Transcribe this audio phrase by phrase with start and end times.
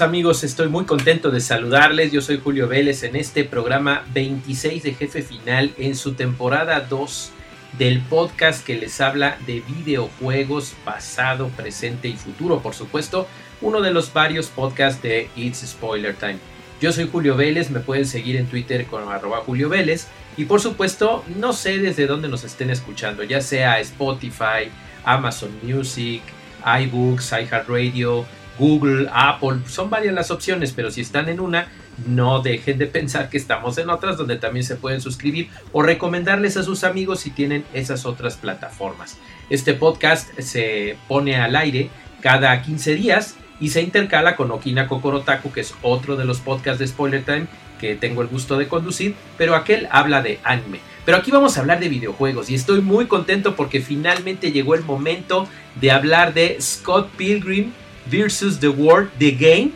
[0.00, 2.10] Queridos amigos, estoy muy contento de saludarles.
[2.10, 7.30] Yo soy Julio Vélez en este programa 26 de Jefe Final en su temporada 2
[7.76, 12.60] del podcast que les habla de videojuegos pasado, presente y futuro.
[12.60, 13.26] Por supuesto,
[13.60, 16.38] uno de los varios podcasts de It's Spoiler Time.
[16.80, 20.06] Yo soy Julio Vélez, me pueden seguir en Twitter con arroba Julio Vélez.
[20.38, 24.70] Y por supuesto, no sé desde dónde nos estén escuchando, ya sea Spotify,
[25.04, 26.22] Amazon Music,
[26.64, 28.24] iBooks, iHeartRadio,
[28.60, 31.68] Google, Apple, son varias las opciones, pero si están en una,
[32.06, 36.58] no dejen de pensar que estamos en otras donde también se pueden suscribir o recomendarles
[36.58, 39.16] a sus amigos si tienen esas otras plataformas.
[39.48, 41.88] Este podcast se pone al aire
[42.20, 46.78] cada 15 días y se intercala con Okina Kokorotaku, que es otro de los podcasts
[46.78, 47.46] de Spoiler Time
[47.80, 50.80] que tengo el gusto de conducir, pero aquel habla de anime.
[51.06, 54.84] Pero aquí vamos a hablar de videojuegos y estoy muy contento porque finalmente llegó el
[54.84, 55.48] momento
[55.80, 57.72] de hablar de Scott Pilgrim
[58.06, 59.72] versus The World, The Game,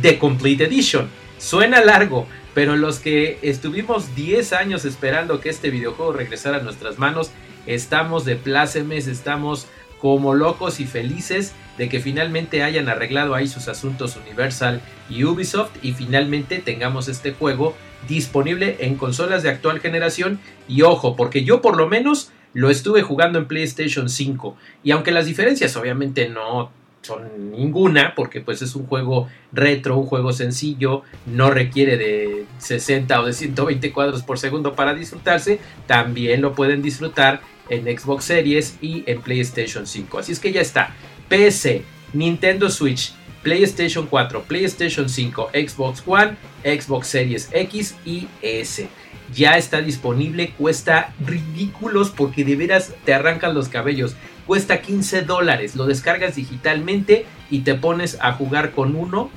[0.00, 1.08] The Complete Edition.
[1.38, 6.98] Suena largo, pero los que estuvimos 10 años esperando que este videojuego regresara a nuestras
[6.98, 7.30] manos,
[7.66, 9.66] estamos de plácemes, estamos
[10.00, 15.70] como locos y felices de que finalmente hayan arreglado ahí sus asuntos Universal y Ubisoft
[15.82, 17.74] y finalmente tengamos este juego
[18.08, 23.02] disponible en consolas de actual generación y ojo, porque yo por lo menos lo estuve
[23.02, 28.74] jugando en PlayStation 5 y aunque las diferencias obviamente no son ninguna, porque pues es
[28.74, 34.38] un juego retro, un juego sencillo, no requiere de 60 o de 120 cuadros por
[34.38, 40.18] segundo para disfrutarse, también lo pueden disfrutar en Xbox Series y en PlayStation 5.
[40.18, 40.94] Así es que ya está.
[41.28, 48.88] PC, Nintendo Switch, PlayStation 4, PlayStation 5, Xbox One, Xbox Series X y S.
[49.32, 54.16] Ya está disponible, cuesta ridículos porque de veras te arrancan los cabellos
[54.50, 55.76] cuesta 15 dólares.
[55.76, 59.30] Lo descargas digitalmente y te pones a jugar con uno,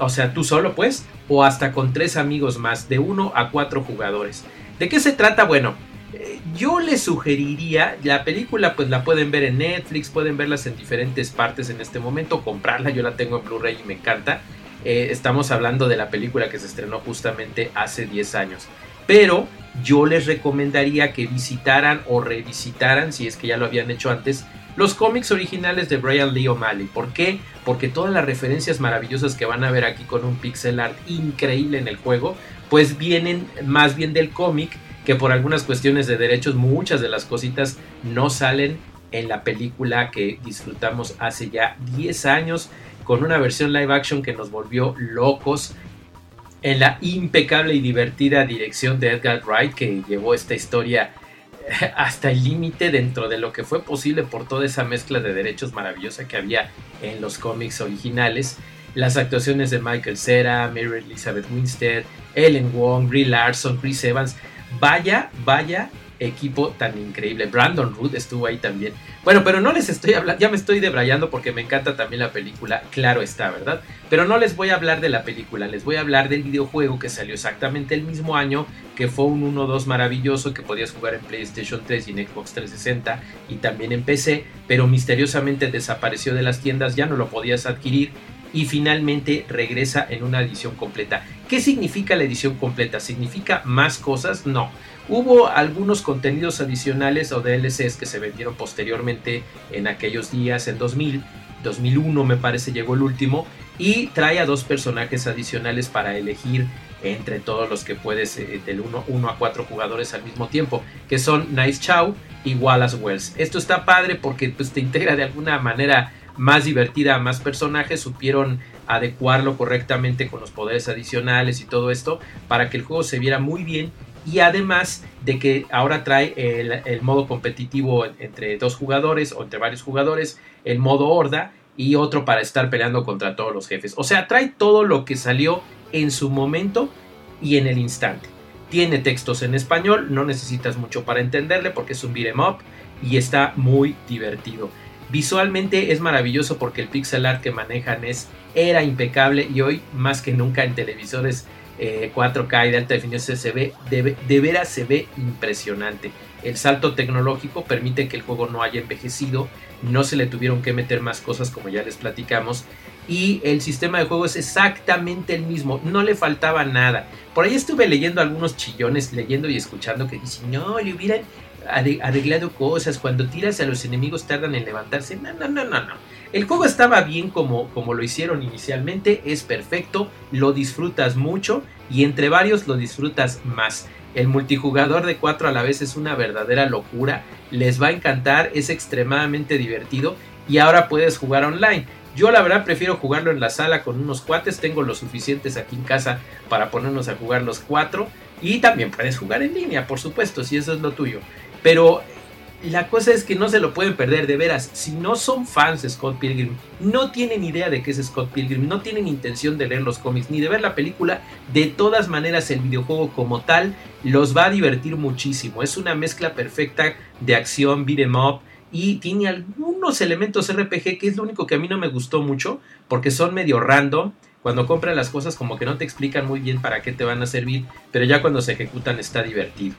[0.00, 3.84] o sea, tú solo pues, o hasta con tres amigos más, de uno a cuatro
[3.84, 4.42] jugadores.
[4.80, 5.44] ¿De qué se trata?
[5.44, 5.74] Bueno,
[6.14, 10.76] eh, yo les sugeriría, la película pues la pueden ver en Netflix, pueden verlas en
[10.76, 14.40] diferentes partes en este momento, comprarla, yo la tengo en Blu-ray y me encanta.
[14.84, 18.66] Eh, estamos hablando de la película que se estrenó justamente hace 10 años.
[19.06, 19.46] Pero
[19.82, 24.44] yo les recomendaría que visitaran o revisitaran, si es que ya lo habían hecho antes,
[24.76, 26.86] los cómics originales de Brian Lee O'Malley.
[26.86, 27.40] ¿Por qué?
[27.64, 31.78] Porque todas las referencias maravillosas que van a ver aquí con un pixel art increíble
[31.78, 32.36] en el juego,
[32.68, 34.70] pues vienen más bien del cómic,
[35.04, 38.78] que por algunas cuestiones de derechos muchas de las cositas no salen
[39.12, 42.70] en la película que disfrutamos hace ya 10 años
[43.04, 45.74] con una versión live action que nos volvió locos
[46.62, 51.12] en la impecable y divertida dirección de Edgar Wright que llevó esta historia
[51.66, 55.32] eh, hasta el límite dentro de lo que fue posible por toda esa mezcla de
[55.32, 56.70] derechos maravillosa que había
[57.02, 58.58] en los cómics originales.
[58.94, 62.02] Las actuaciones de Michael Cera, Mary Elizabeth Winstead,
[62.34, 64.36] Ellen Wong, Brie Larson, Chris Evans.
[64.80, 67.46] Vaya, vaya equipo tan increíble.
[67.46, 68.92] Brandon Root estuvo ahí también.
[69.24, 72.30] Bueno, pero no les estoy hablando, ya me estoy debrayando porque me encanta también la
[72.30, 73.80] película, claro está, ¿verdad?
[74.08, 76.98] Pero no les voy a hablar de la película, les voy a hablar del videojuego
[76.98, 81.20] que salió exactamente el mismo año, que fue un 1-2 maravilloso que podías jugar en
[81.20, 86.60] PlayStation 3 y en Xbox 360 y también en PC, pero misteriosamente desapareció de las
[86.60, 88.12] tiendas, ya no lo podías adquirir
[88.52, 91.24] y finalmente regresa en una edición completa.
[91.48, 93.00] ¿Qué significa la edición completa?
[93.00, 94.46] ¿Significa más cosas?
[94.46, 94.70] No.
[95.08, 101.24] Hubo algunos contenidos adicionales o DLCs que se vendieron posteriormente en aquellos días, en 2000,
[101.64, 103.46] 2001 me parece llegó el último,
[103.78, 106.66] y trae a dos personajes adicionales para elegir
[107.02, 111.18] entre todos los que puedes eh, del 1 a 4 jugadores al mismo tiempo, que
[111.18, 112.14] son Nice Chow
[112.44, 113.34] y Wallace Wells.
[113.38, 118.00] Esto está padre porque pues, te integra de alguna manera más divertida a más personajes,
[118.00, 123.18] supieron adecuarlo correctamente con los poderes adicionales y todo esto para que el juego se
[123.18, 123.92] viera muy bien
[124.24, 129.82] y además de que ahora trae el, modo competitivo entre dos jugadores o entre varios
[129.82, 133.92] jugadores, el modo horda y otro para estar peleando contra todos los jefes.
[133.98, 135.60] O sea, trae todo lo que salió
[135.92, 136.88] en su momento
[137.42, 138.30] y en el instante.
[138.70, 142.58] Tiene textos en español, no necesitas mucho para entenderle porque es un beat'em up
[143.02, 144.70] y está muy divertido.
[145.10, 150.22] Visualmente es maravilloso porque el pixel art que manejan es era impecable y hoy más
[150.22, 151.46] que nunca en televisores
[151.80, 156.10] 4K y de alta definición se ve, de, de veras se ve impresionante.
[156.42, 159.48] El salto tecnológico permite que el juego no haya envejecido,
[159.82, 162.64] no se le tuvieron que meter más cosas como ya les platicamos
[163.08, 167.08] y el sistema de juego es exactamente el mismo, no le faltaba nada.
[167.34, 171.22] Por ahí estuve leyendo algunos chillones, leyendo y escuchando que dicen, no, le hubieran
[171.70, 175.16] arreglado cosas, cuando tiras a los enemigos tardan en levantarse.
[175.16, 175.94] No, no, no, no, no.
[176.32, 182.04] El juego estaba bien como, como lo hicieron inicialmente, es perfecto, lo disfrutas mucho y
[182.04, 183.88] entre varios lo disfrutas más.
[184.14, 188.50] El multijugador de 4 a la vez es una verdadera locura, les va a encantar,
[188.54, 190.14] es extremadamente divertido
[190.48, 191.86] y ahora puedes jugar online.
[192.16, 195.76] Yo la verdad prefiero jugarlo en la sala con unos cuates, tengo los suficientes aquí
[195.76, 196.18] en casa
[196.48, 198.08] para ponernos a jugar los cuatro
[198.42, 201.20] y también puedes jugar en línea, por supuesto, si eso es lo tuyo.
[201.62, 202.02] Pero
[202.62, 204.70] la cosa es que no se lo pueden perder, de veras.
[204.74, 208.68] Si no son fans de Scott Pilgrim, no tienen idea de qué es Scott Pilgrim,
[208.68, 211.22] no tienen intención de leer los cómics ni de ver la película,
[211.52, 213.74] de todas maneras el videojuego como tal
[214.04, 215.62] los va a divertir muchísimo.
[215.62, 218.40] Es una mezcla perfecta de acción, beat em up,
[218.72, 222.22] y tiene algunos elementos RPG que es lo único que a mí no me gustó
[222.22, 224.12] mucho porque son medio random.
[224.42, 227.20] Cuando compras las cosas como que no te explican muy bien para qué te van
[227.22, 229.74] a servir, pero ya cuando se ejecutan está divertido.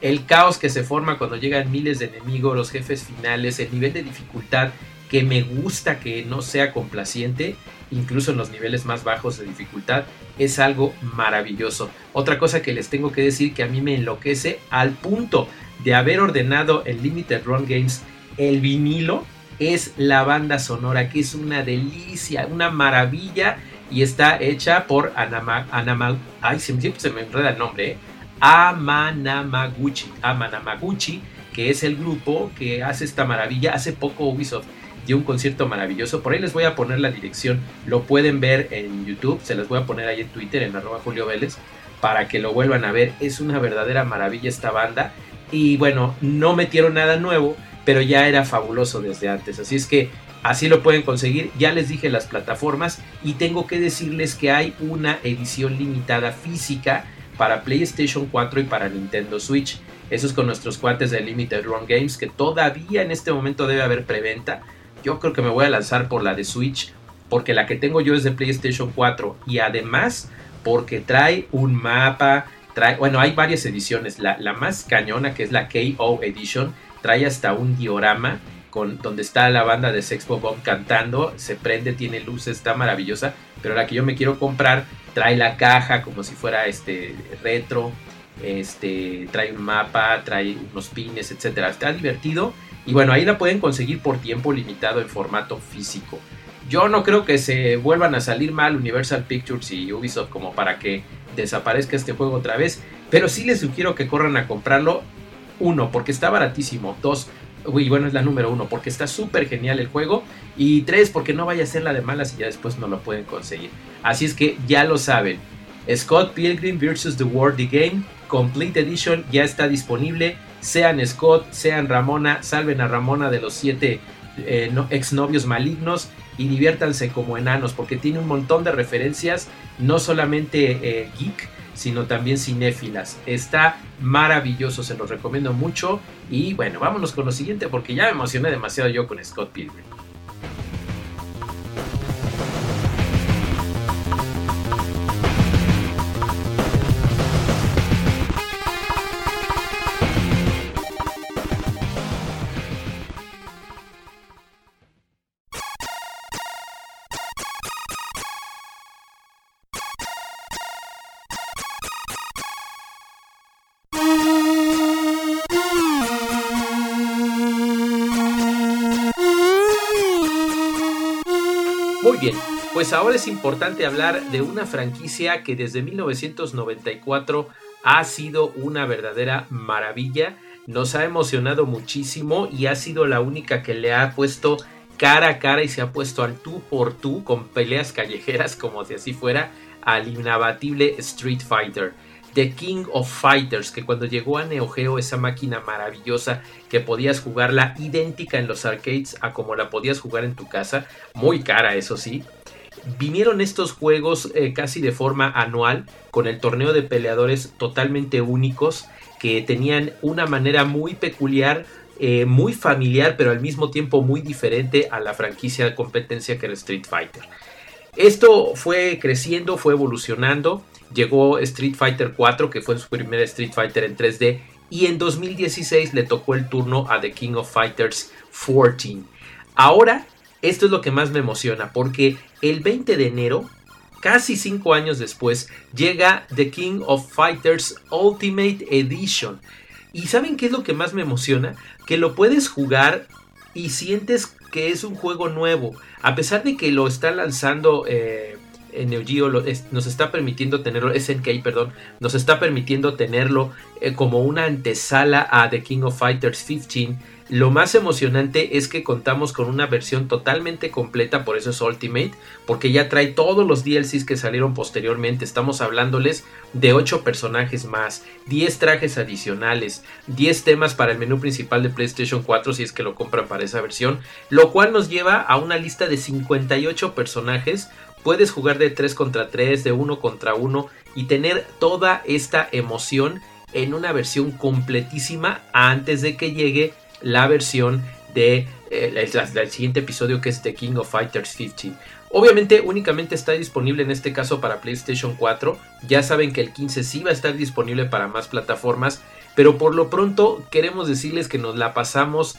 [0.00, 3.92] El caos que se forma cuando llegan miles de enemigos, los jefes finales, el nivel
[3.92, 4.70] de dificultad
[5.10, 7.56] que me gusta que no sea complaciente,
[7.90, 10.04] incluso en los niveles más bajos de dificultad,
[10.38, 11.90] es algo maravilloso.
[12.12, 15.48] Otra cosa que les tengo que decir que a mí me enloquece al punto
[15.84, 18.02] de haber ordenado el Limited Run Games
[18.36, 19.24] el vinilo
[19.58, 23.58] es la banda sonora, que es una delicia, una maravilla
[23.90, 27.96] y está hecha por Anama, Anama ay, siempre se me enreda el nombre, ¿eh?
[28.40, 31.22] Amanamaguchi, Amanamaguchi,
[31.52, 33.72] que es el grupo que hace esta maravilla.
[33.72, 34.66] Hace poco Ubisoft
[35.06, 36.22] dio un concierto maravilloso.
[36.22, 37.60] Por ahí les voy a poner la dirección.
[37.86, 39.40] Lo pueden ver en YouTube.
[39.42, 41.56] Se les voy a poner ahí en Twitter, en arroba Julio Vélez,
[42.00, 43.12] para que lo vuelvan a ver.
[43.20, 45.12] Es una verdadera maravilla esta banda.
[45.52, 49.58] Y bueno, no metieron nada nuevo pero ya era fabuloso desde antes.
[49.58, 50.10] Así es que
[50.42, 51.50] así lo pueden conseguir.
[51.58, 57.04] Ya les dije las plataformas y tengo que decirles que hay una edición limitada física
[57.40, 59.78] para PlayStation 4 y para Nintendo Switch.
[60.10, 63.80] Eso es con nuestros cuates de Limited Run Games que todavía en este momento debe
[63.80, 64.60] haber preventa.
[65.02, 66.92] Yo creo que me voy a lanzar por la de Switch
[67.30, 70.30] porque la que tengo yo es de PlayStation 4 y además
[70.62, 72.44] porque trae un mapa,
[72.74, 74.18] trae, bueno, hay varias ediciones.
[74.18, 78.38] La, más cañona que es la KO Edition trae hasta un diorama
[78.68, 83.32] con, donde está la banda de Sex Bomb cantando, se prende, tiene luces, está maravillosa,
[83.62, 84.84] pero la que yo me quiero comprar
[85.14, 87.92] trae la caja como si fuera este retro,
[88.42, 91.70] este trae un mapa, trae unos pines, etcétera.
[91.70, 92.52] Está divertido
[92.86, 96.18] y bueno, ahí la pueden conseguir por tiempo limitado en formato físico.
[96.68, 100.78] Yo no creo que se vuelvan a salir mal Universal Pictures y Ubisoft como para
[100.78, 101.02] que
[101.36, 105.02] desaparezca este juego otra vez, pero sí les sugiero que corran a comprarlo
[105.58, 106.96] uno, porque está baratísimo.
[107.02, 107.28] Dos,
[107.66, 110.24] uy, bueno, es la número uno, porque está súper genial el juego.
[110.56, 113.00] Y tres, porque no vaya a ser la de malas y ya después no lo
[113.00, 113.70] pueden conseguir.
[114.02, 115.38] Así es que ya lo saben.
[115.94, 117.16] Scott Pilgrim vs.
[117.16, 120.36] The World The Game Complete Edition ya está disponible.
[120.60, 124.00] Sean Scott, sean Ramona, salven a Ramona de los siete
[124.38, 126.08] eh, exnovios malignos
[126.38, 129.48] y diviértanse como enanos porque tiene un montón de referencias,
[129.78, 133.18] no solamente eh, geek, sino también cinéfilas.
[133.26, 136.00] Está maravilloso, se los recomiendo mucho.
[136.30, 139.84] Y bueno, vámonos con lo siguiente porque ya me emocioné demasiado yo con Scott Pilgrim.
[172.80, 177.46] Pues ahora es importante hablar de una franquicia que desde 1994
[177.84, 183.74] ha sido una verdadera maravilla, nos ha emocionado muchísimo y ha sido la única que
[183.74, 184.56] le ha puesto
[184.96, 188.82] cara a cara y se ha puesto al tú por tú con peleas callejeras como
[188.86, 189.50] si así fuera
[189.82, 191.92] al inabatible Street Fighter.
[192.32, 197.20] The King of Fighters, que cuando llegó a Neo Geo, esa máquina maravillosa que podías
[197.20, 201.74] jugarla idéntica en los arcades a como la podías jugar en tu casa, muy cara
[201.74, 202.22] eso sí,
[202.98, 208.86] vinieron estos juegos eh, casi de forma anual con el torneo de peleadores totalmente únicos
[209.18, 211.66] que tenían una manera muy peculiar,
[211.98, 216.46] eh, muy familiar, pero al mismo tiempo muy diferente a la franquicia de competencia que
[216.46, 217.22] era Street Fighter.
[217.96, 220.62] Esto fue creciendo, fue evolucionando.
[220.94, 224.40] Llegó Street Fighter 4, que fue su primer Street Fighter en 3D.
[224.70, 228.98] Y en 2016 le tocó el turno a The King of Fighters 14.
[229.54, 230.06] Ahora,
[230.42, 233.50] esto es lo que más me emociona, porque el 20 de enero,
[234.00, 239.40] casi 5 años después, llega The King of Fighters Ultimate Edition.
[239.92, 241.56] ¿Y saben qué es lo que más me emociona?
[241.86, 243.06] Que lo puedes jugar
[243.54, 245.74] y sientes que es un juego nuevo.
[246.02, 248.36] A pesar de que lo está lanzando eh,
[248.72, 254.20] en Neo Geo, nos está permitiendo tenerlo, SNK, perdón, nos está permitiendo tenerlo eh, como
[254.20, 256.96] una antesala a The King of Fighters 15
[257.30, 262.10] lo más emocionante es que contamos con una versión totalmente completa, por eso es Ultimate,
[262.44, 265.24] porque ya trae todos los DLCs que salieron posteriormente.
[265.24, 271.62] Estamos hablándoles de 8 personajes más, 10 trajes adicionales, 10 temas para el menú principal
[271.62, 275.20] de PlayStation 4 si es que lo compran para esa versión, lo cual nos lleva
[275.20, 277.68] a una lista de 58 personajes.
[278.02, 283.20] Puedes jugar de 3 contra 3, de 1 contra 1 y tener toda esta emoción
[283.52, 287.82] en una versión completísima antes de que llegue la versión
[288.14, 289.10] de eh,
[289.50, 291.72] siguiente episodio que es The King of Fighters 15.
[292.12, 295.58] Obviamente únicamente está disponible en este caso para PlayStation 4.
[295.86, 299.02] Ya saben que el 15 sí va a estar disponible para más plataformas.
[299.36, 302.36] Pero por lo pronto queremos decirles que nos la pasamos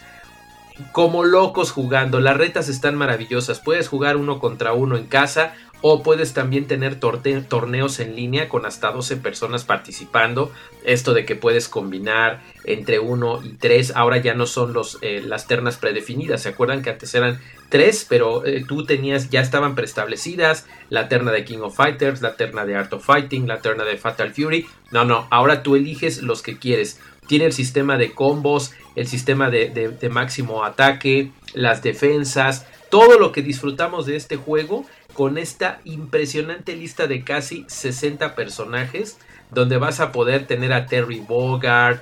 [0.91, 2.19] como locos jugando.
[2.19, 3.59] Las retas están maravillosas.
[3.59, 8.65] Puedes jugar uno contra uno en casa o puedes también tener torneos en línea con
[8.65, 10.51] hasta 12 personas participando.
[10.83, 13.93] Esto de que puedes combinar entre 1 y 3.
[13.95, 16.43] Ahora ya no son los, eh, las ternas predefinidas.
[16.43, 18.05] ¿Se acuerdan que antes eran 3?
[18.07, 20.67] Pero eh, tú tenías, ya estaban preestablecidas.
[20.89, 23.97] La terna de King of Fighters, la terna de Art of Fighting, la terna de
[23.97, 24.67] Fatal Fury.
[24.91, 25.27] No, no.
[25.31, 26.99] Ahora tú eliges los que quieres.
[27.27, 32.67] Tiene el sistema de combos, el sistema de máximo ataque, las defensas.
[32.89, 39.17] Todo lo que disfrutamos de este juego con esta impresionante lista de casi 60 personajes
[39.51, 41.99] donde vas a poder tener a Terry Bogard,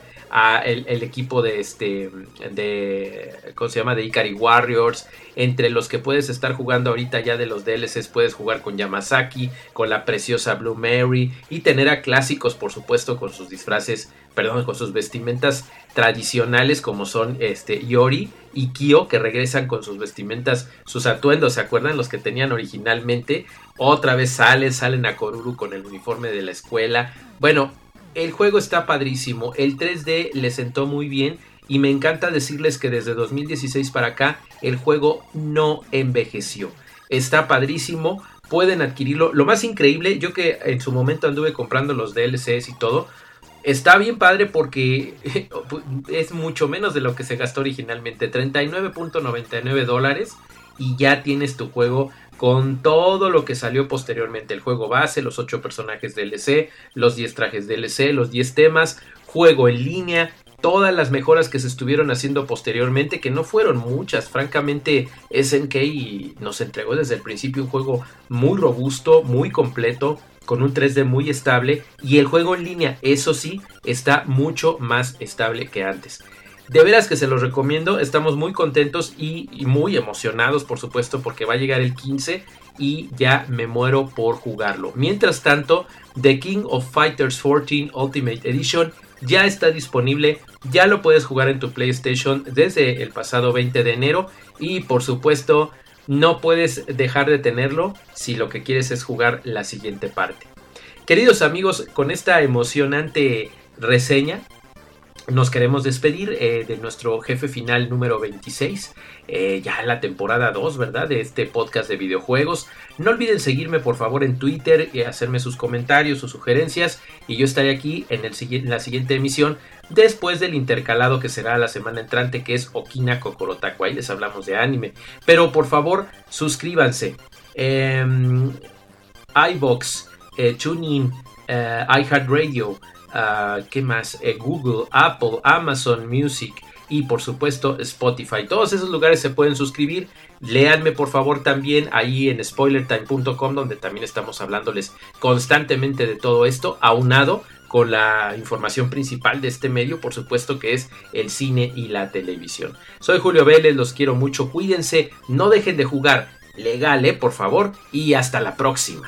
[0.66, 2.10] el, equipo de este
[2.52, 3.96] de ¿cómo se llama?
[3.96, 8.34] de Ikari Warriors, entre los que puedes estar jugando ahorita ya de los DLCs puedes
[8.34, 13.34] jugar con Yamazaki, con la preciosa Blue Mary y tener a clásicos por supuesto con
[13.34, 19.68] sus disfraces, perdón, con sus vestimentas tradicionales como son este Yori y Kyo que regresan
[19.68, 21.98] con sus vestimentas, sus atuendos, ¿se acuerdan?
[21.98, 23.46] Los que tenían originalmente.
[23.78, 27.14] Otra vez salen, salen a Koruru con el uniforme de la escuela.
[27.40, 27.72] Bueno,
[28.20, 32.90] el juego está padrísimo, el 3D le sentó muy bien y me encanta decirles que
[32.90, 36.72] desde 2016 para acá el juego no envejeció.
[37.10, 39.32] Está padrísimo, pueden adquirirlo.
[39.34, 43.08] Lo más increíble, yo que en su momento anduve comprando los DLCs y todo,
[43.64, 45.14] está bien padre porque
[46.10, 48.32] es mucho menos de lo que se gastó originalmente.
[48.32, 50.36] 39.99 dólares
[50.80, 54.54] y ya tienes tu juego con todo lo que salió posteriormente.
[54.54, 59.68] El juego base, los 8 personajes DLC, los 10 trajes DLC, los 10 temas, juego
[59.68, 60.32] en línea,
[60.62, 64.30] todas las mejoras que se estuvieron haciendo posteriormente, que no fueron muchas.
[64.30, 70.18] Francamente, SNK nos entregó desde el principio un juego muy robusto, muy completo,
[70.50, 75.16] con un 3D muy estable y el juego en línea, eso sí, está mucho más
[75.20, 76.24] estable que antes.
[76.70, 81.44] De veras que se los recomiendo, estamos muy contentos y, muy emocionados, por supuesto, porque
[81.46, 82.44] va a llegar el 15
[82.78, 84.94] y ya me muero por jugarlo.
[84.94, 85.88] Mientras tanto,
[86.22, 91.60] The King of Fighters 14 Ultimate Edition ya está disponible, ya lo puedes jugar en
[91.60, 94.28] tu PlayStation desde el pasado 20 de enero
[94.60, 95.72] y por supuesto
[96.06, 100.46] no puedes dejar de tenerlo si lo que quieres es jugar la siguiente parte.
[101.08, 103.50] Queridos amigos, con esta emocionante
[103.80, 104.42] reseña
[105.32, 108.94] nos queremos despedir eh, de nuestro jefe final número 26,
[109.28, 111.08] eh, ya en la temporada 2, ¿verdad?
[111.08, 112.68] De este podcast de videojuegos.
[112.98, 117.46] No olviden seguirme por favor en Twitter y hacerme sus comentarios, sus sugerencias y yo
[117.46, 118.22] estaré aquí en,
[118.70, 119.58] la siguiente emisión
[119.90, 123.84] después del intercalado que será la semana entrante que es Okina Kokorotaku.
[123.84, 124.94] Ahí les hablamos de anime.
[125.26, 127.16] Pero por favor, suscríbanse.
[127.56, 128.06] Eh,
[129.54, 131.12] iBox, eh, TuneIn,
[131.48, 132.80] iHeartRadio.
[133.14, 134.20] Ah, ¿qué más?
[134.22, 136.54] Eh, Google, Apple, Amazon Music
[136.90, 138.48] y por supuesto Spotify.
[138.48, 140.08] Todos esos lugares se pueden suscribir.
[140.42, 146.78] Léanme por favor también ahí en spoilertime.com donde también estamos hablándoles constantemente de todo esto,
[146.82, 151.90] aunado con la información principal de este medio, por supuesto que es el cine y
[151.90, 152.76] la televisión.
[153.00, 157.72] Soy Julio Vélez, los quiero mucho, cuídense, no dejen de jugar legal, eh, por favor,
[157.92, 159.08] y hasta la próxima.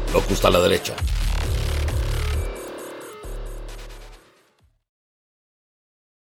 [0.13, 0.93] loco está a la derecha.